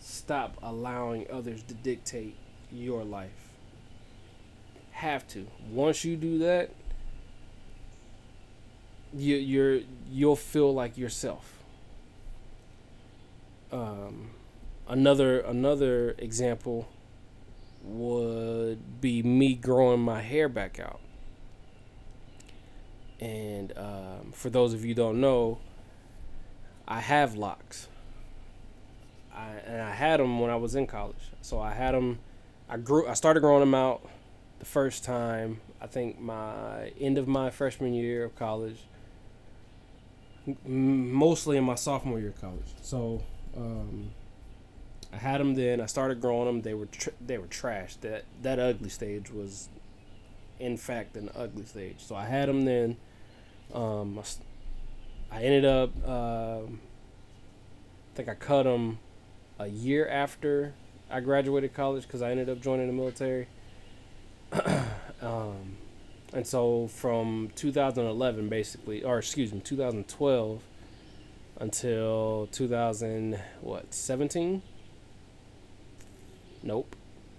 stop 0.00 0.56
allowing 0.62 1.26
others 1.30 1.62
to 1.64 1.74
dictate 1.74 2.36
your 2.70 3.04
life. 3.04 3.30
Have 4.92 5.26
to. 5.28 5.46
Once 5.70 6.04
you 6.04 6.16
do 6.16 6.38
that, 6.38 6.70
you 9.14 9.36
you're 9.36 9.80
you'll 10.10 10.36
feel 10.36 10.72
like 10.72 10.96
yourself. 10.96 11.58
Um, 13.70 14.30
another 14.88 15.40
another 15.40 16.14
example 16.18 16.88
would 17.82 19.00
be 19.00 19.22
me 19.22 19.54
growing 19.54 20.00
my 20.00 20.20
hair 20.20 20.48
back 20.48 20.78
out. 20.78 21.00
And 23.22 23.72
um, 23.76 24.32
for 24.32 24.50
those 24.50 24.74
of 24.74 24.84
you 24.84 24.94
don't 24.94 25.20
know, 25.20 25.58
I 26.88 26.98
have 26.98 27.36
locks. 27.36 27.86
I, 29.32 29.50
and 29.64 29.80
I 29.80 29.92
had 29.92 30.18
them 30.18 30.40
when 30.40 30.50
I 30.50 30.56
was 30.56 30.74
in 30.74 30.88
college. 30.88 31.30
So 31.40 31.60
I 31.60 31.72
had 31.72 31.94
them. 31.94 32.18
I 32.68 32.78
grew. 32.78 33.06
I 33.06 33.14
started 33.14 33.38
growing 33.38 33.60
them 33.60 33.76
out 33.76 34.04
the 34.58 34.64
first 34.64 35.04
time. 35.04 35.60
I 35.80 35.86
think 35.86 36.18
my 36.18 36.92
end 36.98 37.16
of 37.16 37.28
my 37.28 37.50
freshman 37.50 37.94
year 37.94 38.24
of 38.24 38.34
college. 38.34 38.78
Mostly 40.64 41.56
in 41.56 41.62
my 41.62 41.76
sophomore 41.76 42.18
year 42.18 42.30
of 42.30 42.40
college. 42.40 42.74
So 42.82 43.22
um, 43.56 44.10
I 45.12 45.16
had 45.18 45.40
them 45.40 45.54
then. 45.54 45.80
I 45.80 45.86
started 45.86 46.20
growing 46.20 46.46
them. 46.46 46.62
They 46.62 46.74
were 46.74 46.86
tr- 46.86 47.10
they 47.24 47.38
were 47.38 47.46
trash. 47.46 47.94
That 48.00 48.24
that 48.42 48.58
ugly 48.58 48.88
stage 48.88 49.30
was, 49.30 49.68
in 50.58 50.76
fact, 50.76 51.16
an 51.16 51.30
ugly 51.36 51.66
stage. 51.66 51.98
So 51.98 52.16
I 52.16 52.24
had 52.24 52.48
them 52.48 52.64
then. 52.64 52.96
Um, 53.72 54.18
I, 54.18 55.36
I 55.36 55.42
ended 55.42 55.64
up. 55.64 55.90
Uh, 56.06 56.60
I 58.12 58.14
think 58.14 58.28
I 58.28 58.34
cut 58.34 58.64
them 58.64 58.98
a 59.58 59.66
year 59.66 60.06
after 60.06 60.74
I 61.10 61.20
graduated 61.20 61.72
college 61.72 62.06
because 62.06 62.20
I 62.20 62.30
ended 62.30 62.50
up 62.50 62.60
joining 62.60 62.86
the 62.86 62.92
military. 62.92 63.48
um, 65.22 65.76
and 66.32 66.46
so 66.46 66.88
from 66.88 67.50
2011, 67.54 68.48
basically, 68.48 69.02
or 69.02 69.18
excuse 69.18 69.52
me, 69.52 69.60
2012 69.60 70.62
until 71.58 72.48
2000, 72.52 73.40
what, 73.60 73.94
17? 73.94 74.62
Nope. 76.62 76.96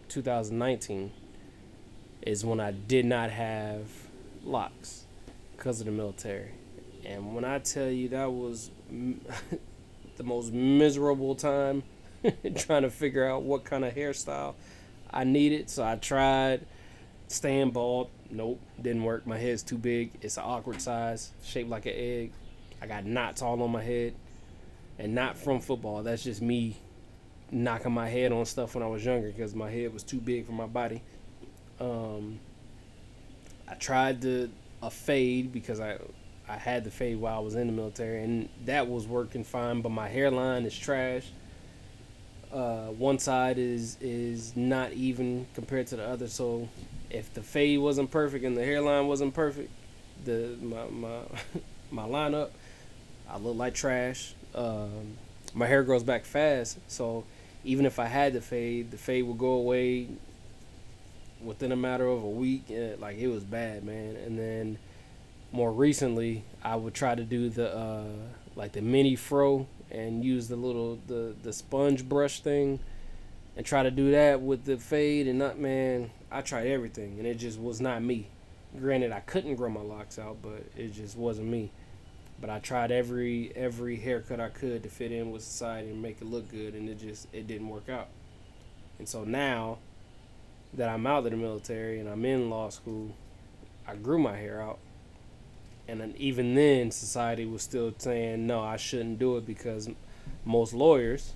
2019 0.10 1.12
is 2.22 2.46
when 2.46 2.60
I 2.60 2.72
did 2.72 3.06
not 3.06 3.32
have 3.32 3.88
locks 4.44 5.06
because 5.64 5.80
of 5.80 5.86
the 5.86 5.92
military. 5.94 6.52
And 7.06 7.34
when 7.34 7.46
I 7.46 7.60
tell 7.60 7.88
you 7.88 8.10
that 8.10 8.30
was 8.30 8.70
the 10.18 10.24
most 10.24 10.52
miserable 10.52 11.36
time 11.36 11.84
trying 12.58 12.82
to 12.82 12.90
figure 12.90 13.26
out 13.26 13.44
what 13.44 13.64
kind 13.64 13.86
of 13.86 13.96
hairstyle 13.96 14.56
I 15.10 15.24
needed. 15.24 15.70
So 15.70 15.86
I 15.86 15.96
tried 15.96 16.66
staying 17.30 17.72
bald. 17.72 18.10
Nope, 18.30 18.60
didn't 18.82 19.04
work. 19.04 19.26
My 19.26 19.38
head's 19.38 19.64
too 19.64 19.78
big. 19.78 20.12
It's 20.22 20.36
an 20.36 20.44
awkward 20.46 20.82
size, 20.82 21.32
shaped 21.46 21.70
like 21.70 21.86
an 21.86 21.94
egg. 21.96 22.32
I 22.82 22.88
got 22.88 23.06
knots 23.06 23.42
all 23.42 23.62
on 23.62 23.72
my 23.72 23.84
head, 23.84 24.16
and 25.00 25.16
not 25.16 25.38
from 25.38 25.62
football. 25.62 26.04
That's 26.04 26.26
just 26.26 26.42
me 26.42 26.76
knocking 27.52 27.94
my 27.94 28.10
head 28.10 28.34
on 28.34 28.46
stuff 28.46 28.76
when 28.76 28.84
I 28.84 28.88
was 28.88 29.06
younger 29.06 29.32
because 29.32 29.56
my 29.56 29.72
head 29.72 29.94
was 29.94 30.04
too 30.04 30.20
big 30.20 30.46
for 30.46 30.52
my 30.52 30.66
body. 30.66 31.02
Um, 31.80 32.40
I 33.70 33.76
tried 33.76 34.20
the 34.20 34.50
a 34.84 34.92
fade 34.92 35.52
because 35.52 35.80
I 35.80 35.98
I 36.48 36.58
had 36.58 36.84
the 36.84 36.92
fade 36.92 37.18
while 37.18 37.38
I 37.38 37.40
was 37.40 37.56
in 37.56 37.68
the 37.68 37.74
military, 37.74 38.24
and 38.24 38.50
that 38.66 38.88
was 38.88 39.08
working 39.08 39.44
fine. 39.44 39.82
But 39.82 39.90
my 39.90 40.10
hairline 40.10 40.66
is 40.66 40.78
trash. 40.78 41.26
Uh, 42.52 42.88
one 42.88 43.18
side 43.18 43.58
is 43.58 43.98
is 44.02 44.56
not 44.56 44.92
even 44.92 45.48
compared 45.56 45.88
to 45.88 45.96
the 45.96 46.06
other. 46.06 46.28
So 46.28 46.68
if 47.10 47.34
the 47.34 47.42
fade 47.42 47.80
wasn't 47.80 48.12
perfect 48.12 48.44
and 48.44 48.58
the 48.58 48.66
hairline 48.66 49.08
wasn't 49.08 49.34
perfect, 49.34 49.72
the 50.26 50.58
my 50.62 50.86
my 50.90 51.20
my 51.92 52.04
lineup, 52.04 52.50
I 53.30 53.38
look 53.38 53.56
like 53.56 53.74
trash. 53.74 54.36
Um, 54.54 55.18
my 55.54 55.66
hair 55.66 55.84
grows 55.84 56.04
back 56.04 56.26
fast, 56.26 56.78
so 56.88 57.24
even 57.64 57.86
if 57.86 58.00
I 58.00 58.06
had 58.06 58.34
the 58.34 58.42
fade, 58.42 58.92
the 58.92 58.98
fade 58.98 59.24
would 59.24 59.38
go 59.38 59.54
away 59.54 60.10
within 61.44 61.72
a 61.72 61.76
matter 61.76 62.08
of 62.08 62.24
a 62.24 62.30
week. 62.30 62.70
And, 62.70 63.00
like 63.00 63.18
it 63.18 63.28
was 63.28 63.44
bad, 63.44 63.84
man. 63.84 64.16
And 64.16 64.38
then 64.38 64.78
more 65.52 65.72
recently, 65.72 66.44
I 66.64 66.76
would 66.76 66.94
try 66.94 67.16
to 67.16 67.24
do 67.24 67.50
the 67.50 67.76
uh, 67.76 68.04
like 68.56 68.74
the 68.74 68.82
mini 68.82 69.16
fro 69.16 69.68
and 69.92 70.24
use 70.24 70.48
the 70.48 70.56
little 70.56 71.00
the 71.08 71.36
the 71.44 71.54
sponge 71.54 72.08
brush 72.08 72.42
thing 72.42 72.80
and 73.56 73.66
try 73.66 73.84
to 73.84 73.92
do 73.92 74.12
that 74.12 74.42
with 74.42 74.66
the 74.66 74.78
fade 74.78 75.28
and 75.28 75.40
not 75.40 75.60
man 75.60 76.10
i 76.32 76.42
tried 76.42 76.68
everything 76.68 77.18
and 77.20 77.28
it 77.28 77.36
just 77.36 77.60
was 77.60 77.80
not 77.80 78.02
me 78.02 78.28
granted 78.80 79.12
i 79.12 79.20
couldn't 79.22 79.56
grow 79.56 79.70
my 79.70 79.82
locks 79.82 80.18
out 80.18 80.38
but 80.42 80.64
it 80.76 80.94
just 80.94 81.16
wasn't 81.16 81.48
me 81.48 81.72
but 82.42 82.50
i 82.50 82.60
tried 82.60 82.92
every 82.92 83.52
every 83.56 83.98
haircut 83.98 84.40
i 84.40 84.50
could 84.50 84.82
to 84.82 84.90
fit 84.90 85.12
in 85.12 85.32
with 85.32 85.44
society 85.44 85.90
and 85.90 86.02
make 86.02 86.20
it 86.22 86.26
look 86.26 86.50
good 86.50 86.74
and 86.74 86.90
it 86.90 87.00
just 87.00 87.28
it 87.32 87.46
didn't 87.46 87.70
work 87.70 87.88
out 87.90 88.08
and 88.98 89.08
so 89.08 89.24
now 89.24 89.78
that 90.76 90.90
i'm 90.90 91.06
out 91.08 91.26
of 91.26 91.32
the 91.32 91.38
military 91.38 92.00
and 92.00 92.10
i'm 92.10 92.26
in 92.26 92.50
law 92.50 92.70
school 92.70 93.16
i 93.88 93.96
grew 93.96 94.18
my 94.18 94.38
hair 94.38 94.62
out. 94.62 94.80
And 95.86 96.00
then 96.00 96.14
even 96.18 96.56
then 96.56 96.92
society 96.92 97.46
was 97.46 97.62
still 97.62 97.94
saying 97.98 98.48
no 98.48 98.62
i 98.62 98.78
shouldn't 98.78 99.20
do 99.20 99.38
it 99.38 99.46
because 99.46 99.90
most 100.46 100.74
lawyers 100.74 101.34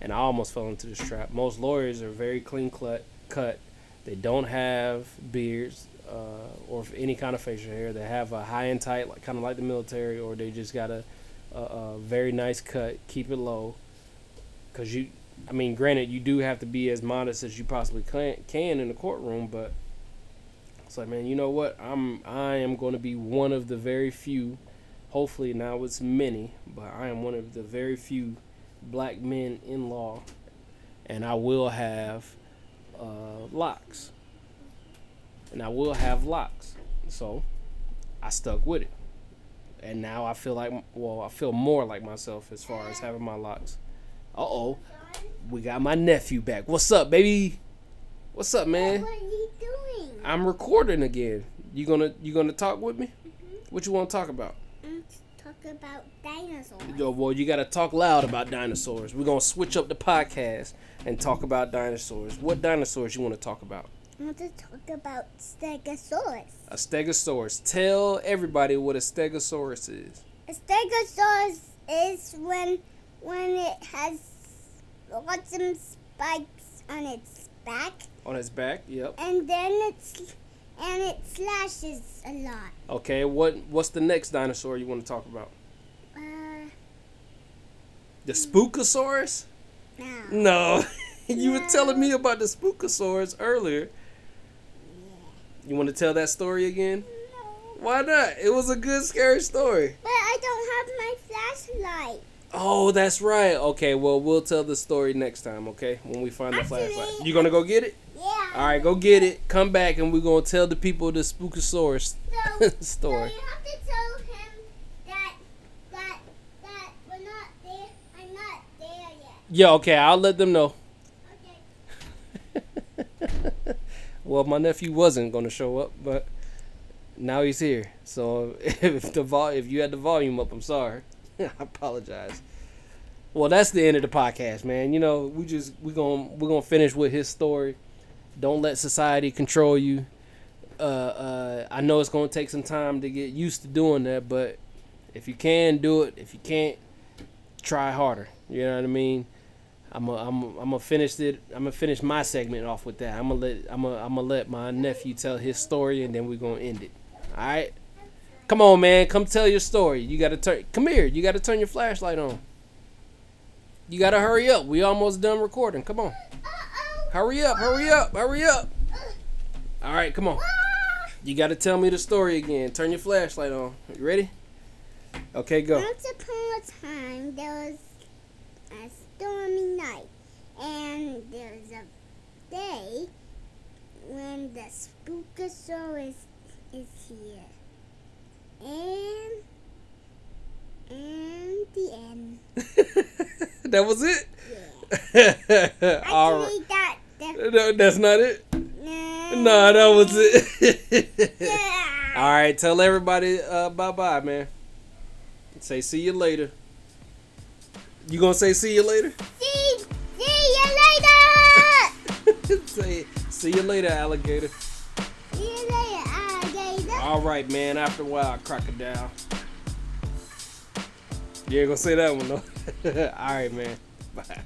and 0.00 0.12
i 0.12 0.16
almost 0.16 0.52
fell 0.52 0.68
into 0.68 0.86
this 0.86 0.98
trap 0.98 1.30
most 1.32 1.58
lawyers 1.58 2.00
are 2.00 2.10
very 2.10 2.40
clean 2.40 2.70
cut 2.70 3.04
cut. 3.30 3.58
They 4.04 4.14
don't 4.14 4.44
have 4.44 5.06
beards 5.32 5.86
uh, 6.10 6.68
or 6.68 6.84
any 6.94 7.14
kind 7.14 7.34
of 7.34 7.40
facial 7.40 7.70
hair. 7.70 7.92
They 7.92 8.02
have 8.02 8.32
a 8.32 8.44
high 8.44 8.64
and 8.64 8.80
tight 8.80 9.08
like 9.08 9.22
kind 9.22 9.38
of 9.38 9.44
like 9.44 9.56
the 9.56 9.62
military 9.62 10.18
or 10.18 10.34
they 10.34 10.50
just 10.50 10.74
got 10.74 10.90
a, 10.90 11.04
a, 11.54 11.58
a 11.58 11.98
very 11.98 12.32
nice 12.32 12.60
cut 12.60 12.98
keep 13.08 13.30
it 13.30 13.36
low. 13.36 13.76
Because 14.72 14.94
you 14.94 15.08
i 15.48 15.52
mean 15.52 15.74
granted 15.74 16.08
you 16.08 16.20
do 16.20 16.38
have 16.38 16.58
to 16.58 16.66
be 16.66 16.90
as 16.90 17.02
modest 17.02 17.42
as 17.42 17.58
you 17.58 17.64
possibly 17.64 18.02
can, 18.02 18.80
in 18.80 18.88
the 18.88 18.94
courtroom 18.94 19.46
but 19.46 19.72
it's 20.90 20.98
like, 20.98 21.06
man, 21.06 21.24
you 21.24 21.36
know 21.36 21.50
what? 21.50 21.78
I'm 21.80 22.20
I 22.26 22.56
am 22.56 22.74
going 22.74 22.94
to 22.94 22.98
be 22.98 23.14
one 23.14 23.52
of 23.52 23.68
the 23.68 23.76
very 23.76 24.10
few. 24.10 24.58
Hopefully 25.10 25.54
now 25.54 25.84
it's 25.84 26.00
many, 26.00 26.52
but 26.66 26.92
I 26.92 27.06
am 27.06 27.22
one 27.22 27.34
of 27.34 27.54
the 27.54 27.62
very 27.62 27.94
few 27.94 28.34
black 28.82 29.20
men 29.20 29.60
in 29.64 29.88
law, 29.88 30.20
and 31.06 31.24
I 31.24 31.34
will 31.34 31.68
have 31.68 32.34
uh, 32.98 33.46
locks, 33.52 34.10
and 35.52 35.62
I 35.62 35.68
will 35.68 35.94
have 35.94 36.24
locks. 36.24 36.74
So 37.06 37.44
I 38.20 38.30
stuck 38.30 38.66
with 38.66 38.82
it, 38.82 38.90
and 39.84 40.02
now 40.02 40.24
I 40.24 40.34
feel 40.34 40.54
like 40.54 40.72
well, 40.92 41.20
I 41.20 41.28
feel 41.28 41.52
more 41.52 41.84
like 41.84 42.02
myself 42.02 42.50
as 42.50 42.64
far 42.64 42.88
as 42.88 42.98
having 42.98 43.22
my 43.22 43.36
locks. 43.36 43.78
Uh 44.36 44.40
oh, 44.40 44.78
we 45.50 45.60
got 45.60 45.82
my 45.82 45.94
nephew 45.94 46.40
back. 46.40 46.68
What's 46.68 46.90
up, 46.92 47.10
baby? 47.10 47.60
What's 48.32 48.54
up, 48.54 48.68
man? 48.68 49.02
What 49.02 49.10
are 49.10 49.14
you 49.14 49.50
doing? 49.58 50.10
I'm 50.24 50.46
recording 50.46 51.02
again. 51.02 51.44
You 51.74 51.86
gonna 51.86 52.14
you 52.22 52.32
gonna 52.32 52.52
talk 52.52 52.80
with 52.80 52.98
me? 52.98 53.06
Mm-hmm. 53.06 53.56
What 53.70 53.86
you 53.86 53.92
want 53.92 54.10
to 54.10 54.16
talk 54.16 54.28
about? 54.28 54.54
Talk 55.42 55.72
about 55.72 56.04
dinosaurs. 56.22 56.82
Yo, 56.96 57.10
well, 57.10 57.32
you 57.32 57.44
gotta 57.44 57.64
talk 57.64 57.92
loud 57.92 58.24
about 58.24 58.50
dinosaurs. 58.50 59.14
We're 59.14 59.24
gonna 59.24 59.40
switch 59.40 59.76
up 59.76 59.88
the 59.88 59.94
podcast 59.94 60.74
and 61.04 61.20
talk 61.20 61.42
about 61.42 61.72
dinosaurs. 61.72 62.38
What 62.38 62.62
dinosaurs 62.62 63.16
you 63.16 63.22
want 63.22 63.34
to 63.34 63.40
talk 63.40 63.62
about? 63.62 63.86
I 64.20 64.24
want 64.24 64.38
to 64.38 64.48
talk 64.50 64.90
about 64.92 65.24
Stegosaurus. 65.38 66.52
A 66.68 66.76
Stegosaurus. 66.76 67.62
Tell 67.64 68.20
everybody 68.22 68.76
what 68.76 68.96
a 68.96 69.00
Stegosaurus 69.00 69.88
is. 69.88 70.22
A 70.48 70.52
Stegosaurus 70.52 71.60
is 71.90 72.36
when 72.38 72.78
when 73.20 73.50
it 73.50 73.82
has 73.84 74.20
lots 75.12 75.50
some 75.50 75.74
spikes 75.74 76.82
on 76.88 77.06
its 77.06 77.48
back. 77.64 77.92
On 78.26 78.36
its 78.36 78.50
back, 78.50 78.82
yep. 78.88 79.14
And 79.18 79.48
then 79.48 79.70
it's 79.72 80.34
and 80.80 81.02
it 81.02 81.18
slashes 81.26 82.22
a 82.26 82.32
lot. 82.44 82.70
Okay, 82.88 83.24
what 83.24 83.56
what's 83.68 83.90
the 83.90 84.00
next 84.00 84.30
dinosaur 84.30 84.76
you 84.76 84.86
want 84.86 85.00
to 85.02 85.06
talk 85.06 85.26
about? 85.26 85.50
Uh, 86.16 86.68
The 88.26 88.32
Spookosaurus? 88.32 89.44
no. 89.98 90.06
No. 90.30 90.84
you 91.28 91.52
were 91.52 91.66
telling 91.68 91.98
me 92.00 92.12
about 92.12 92.38
the 92.38 92.46
Spookosaurus 92.46 93.36
earlier. 93.38 93.88
You 95.66 95.76
want 95.76 95.88
to 95.88 95.94
tell 95.94 96.14
that 96.14 96.28
story 96.28 96.66
again? 96.66 97.04
No. 97.32 97.82
Why 97.84 98.00
not? 98.02 98.34
It 98.42 98.52
was 98.52 98.70
a 98.70 98.76
good 98.76 99.04
scary 99.04 99.40
story. 99.40 99.96
But 100.02 100.08
I 100.08 100.38
don't 100.40 100.70
have 100.72 100.88
my 100.98 101.14
flashlight. 101.28 102.22
Oh, 102.52 102.90
that's 102.90 103.20
right. 103.22 103.54
Okay, 103.54 103.94
well, 103.94 104.20
we'll 104.20 104.42
tell 104.42 104.64
the 104.64 104.74
story 104.74 105.14
next 105.14 105.42
time, 105.42 105.68
okay? 105.68 106.00
When 106.02 106.20
we 106.22 106.30
find 106.30 106.54
the 106.56 106.64
flashlight. 106.64 107.24
You 107.24 107.32
gonna 107.32 107.50
go 107.50 107.62
get 107.62 107.84
it? 107.84 107.94
Yeah. 108.16 108.22
All 108.56 108.66
right, 108.66 108.82
go 108.82 108.94
get 108.96 109.22
it. 109.22 109.46
Come 109.48 109.70
back 109.70 109.98
and 109.98 110.12
we're 110.12 110.20
gonna 110.20 110.42
tell 110.44 110.66
the 110.66 110.76
people 110.76 111.12
the 111.12 111.20
Spookosaurus 111.20 112.14
So, 112.58 112.68
so 112.68 112.74
story. 112.80 113.30
you 113.30 113.40
have 113.40 113.64
to 113.64 113.78
tell 113.86 114.18
him 114.18 114.50
that 115.06 115.32
that 115.92 116.18
that 116.62 116.90
we're 117.08 117.24
not 117.24 117.48
there. 117.62 117.88
I'm 118.20 118.34
not 118.34 118.62
there 118.80 118.88
yet. 119.20 119.30
Yeah, 119.50 119.70
okay, 119.72 119.96
I'll 119.96 120.16
let 120.18 120.36
them 120.36 120.52
know. 120.52 120.74
Okay. 123.22 123.74
well, 124.24 124.44
my 124.44 124.58
nephew 124.58 124.92
wasn't 124.92 125.32
gonna 125.32 125.50
show 125.50 125.78
up, 125.78 125.92
but 126.02 126.26
now 127.16 127.42
he's 127.42 127.60
here. 127.60 127.92
So 128.04 128.56
if 128.60 129.12
the 129.12 129.22
vol- 129.22 129.48
if 129.48 129.66
you 129.70 129.80
had 129.82 129.92
the 129.92 129.96
volume 129.96 130.40
up, 130.40 130.52
I'm 130.52 130.60
sorry. 130.62 131.02
I 131.58 131.62
apologize. 131.62 132.42
Well, 133.32 133.48
that's 133.48 133.70
the 133.70 133.86
end 133.86 133.96
of 133.96 134.02
the 134.02 134.08
podcast, 134.08 134.64
man. 134.64 134.92
You 134.92 135.00
know, 135.00 135.26
we 135.26 135.46
just 135.46 135.72
we 135.80 135.92
gonna 135.92 136.24
we're 136.24 136.48
gonna 136.48 136.62
finish 136.62 136.94
with 136.94 137.12
his 137.12 137.28
story. 137.28 137.76
Don't 138.38 138.60
let 138.62 138.78
society 138.78 139.30
control 139.30 139.78
you. 139.78 140.06
Uh, 140.78 140.82
uh, 140.82 141.68
I 141.70 141.80
know 141.80 142.00
it's 142.00 142.08
gonna 142.08 142.28
take 142.28 142.50
some 142.50 142.62
time 142.62 143.00
to 143.02 143.10
get 143.10 143.30
used 143.30 143.62
to 143.62 143.68
doing 143.68 144.04
that, 144.04 144.28
but 144.28 144.58
if 145.14 145.28
you 145.28 145.34
can 145.34 145.78
do 145.78 146.02
it, 146.02 146.14
if 146.16 146.34
you 146.34 146.40
can't, 146.42 146.76
try 147.62 147.92
harder. 147.92 148.28
You 148.48 148.64
know 148.64 148.76
what 148.76 148.84
I 148.84 148.88
mean? 148.88 149.26
I'm 149.92 150.08
a, 150.08 150.14
I'm 150.14 150.42
a, 150.42 150.48
I'm 150.48 150.70
gonna 150.70 150.78
finish 150.78 151.18
it. 151.20 151.40
I'm 151.50 151.60
gonna 151.64 151.72
finish 151.72 152.02
my 152.02 152.22
segment 152.22 152.66
off 152.66 152.84
with 152.84 152.98
that. 152.98 153.16
I'm 153.16 153.28
gonna 153.28 153.40
let 153.40 153.56
I'm 153.70 153.82
gonna, 153.82 153.96
I'm 153.96 154.14
gonna 154.14 154.26
let 154.26 154.48
my 154.50 154.70
nephew 154.70 155.14
tell 155.14 155.38
his 155.38 155.56
story, 155.56 156.02
and 156.02 156.14
then 156.14 156.26
we're 156.26 156.38
gonna 156.38 156.60
end 156.60 156.82
it. 156.82 156.90
All 157.36 157.46
right? 157.46 157.72
Come 158.50 158.62
on, 158.62 158.80
man. 158.80 159.06
Come 159.06 159.26
tell 159.26 159.46
your 159.46 159.60
story. 159.60 160.00
You 160.00 160.18
gotta 160.18 160.36
turn. 160.36 160.64
Come 160.72 160.88
here. 160.88 161.06
You 161.06 161.22
gotta 161.22 161.38
turn 161.38 161.60
your 161.60 161.68
flashlight 161.68 162.18
on. 162.18 162.40
You 163.88 164.00
gotta 164.00 164.18
hurry 164.18 164.50
up. 164.50 164.66
We 164.66 164.82
almost 164.82 165.20
done 165.20 165.38
recording. 165.38 165.84
Come 165.84 166.00
on. 166.00 166.12
Hurry 167.12 167.44
up. 167.44 167.58
Hurry 167.58 167.88
up. 167.88 168.12
Hurry 168.12 168.42
up. 168.42 168.68
All 169.84 169.92
right. 169.92 170.12
Come 170.12 170.26
on. 170.26 170.40
You 171.22 171.36
gotta 171.36 171.54
tell 171.54 171.78
me 171.78 171.90
the 171.90 171.98
story 171.98 172.38
again. 172.38 172.72
Turn 172.72 172.90
your 172.90 172.98
flashlight 172.98 173.52
on. 173.52 173.72
You 173.96 174.04
ready? 174.04 174.30
Okay, 175.32 175.62
go. 175.62 175.78
Once 175.78 176.04
upon 176.10 176.34
a 176.58 176.60
time, 176.84 177.36
there 177.36 177.54
was 177.54 177.78
a 178.72 178.90
stormy 179.16 179.76
night, 179.76 180.08
and 180.60 181.22
there 181.30 181.52
was 181.52 181.70
a 181.70 182.50
day 182.50 183.06
when 184.08 184.52
the 184.54 184.62
Spookosaurus 184.62 186.14
is 186.72 186.88
here. 187.08 187.44
And 188.62 189.32
and 190.90 191.66
the 191.74 191.92
end. 191.94 192.38
that 193.64 193.86
was 193.86 194.02
it. 194.02 194.28
Yeah. 195.14 196.02
All 196.10 196.38
right. 196.40 196.58
That, 196.68 196.96
that 197.20 197.52
No, 197.52 197.72
that's 197.72 197.96
not 197.98 198.20
it. 198.20 198.44
nah. 198.52 199.34
No, 199.36 199.72
that 199.72 199.86
was 199.96 200.10
it. 200.14 201.34
Yeah. 201.40 201.76
All 202.16 202.28
right, 202.28 202.58
tell 202.58 202.80
everybody 202.80 203.40
uh, 203.40 203.70
bye 203.70 203.92
bye, 203.92 204.20
man. 204.20 204.48
Say 205.60 205.80
see 205.80 206.00
you 206.00 206.12
later. 206.12 206.50
You 208.08 208.18
gonna 208.18 208.34
say 208.34 208.52
see 208.52 208.74
you 208.74 208.86
later? 208.86 209.12
See, 209.38 209.84
see 210.18 210.56
you 210.56 210.64
later. 212.50 212.66
say 212.66 213.06
see 213.30 213.52
you 213.52 213.62
later, 213.62 213.88
alligator. 213.88 214.50
All 217.00 217.20
right, 217.22 217.50
man. 217.50 217.78
After 217.78 218.02
a 218.02 218.06
while, 218.06 218.38
crocodile. 218.44 219.10
You 221.48 221.60
ain't 221.60 221.68
gonna 221.68 221.76
say 221.76 221.94
that 221.94 222.14
one 222.14 222.28
though. 222.28 222.42
All 223.18 223.34
right, 223.34 223.52
man. 223.52 223.76
Bye. 224.14 224.42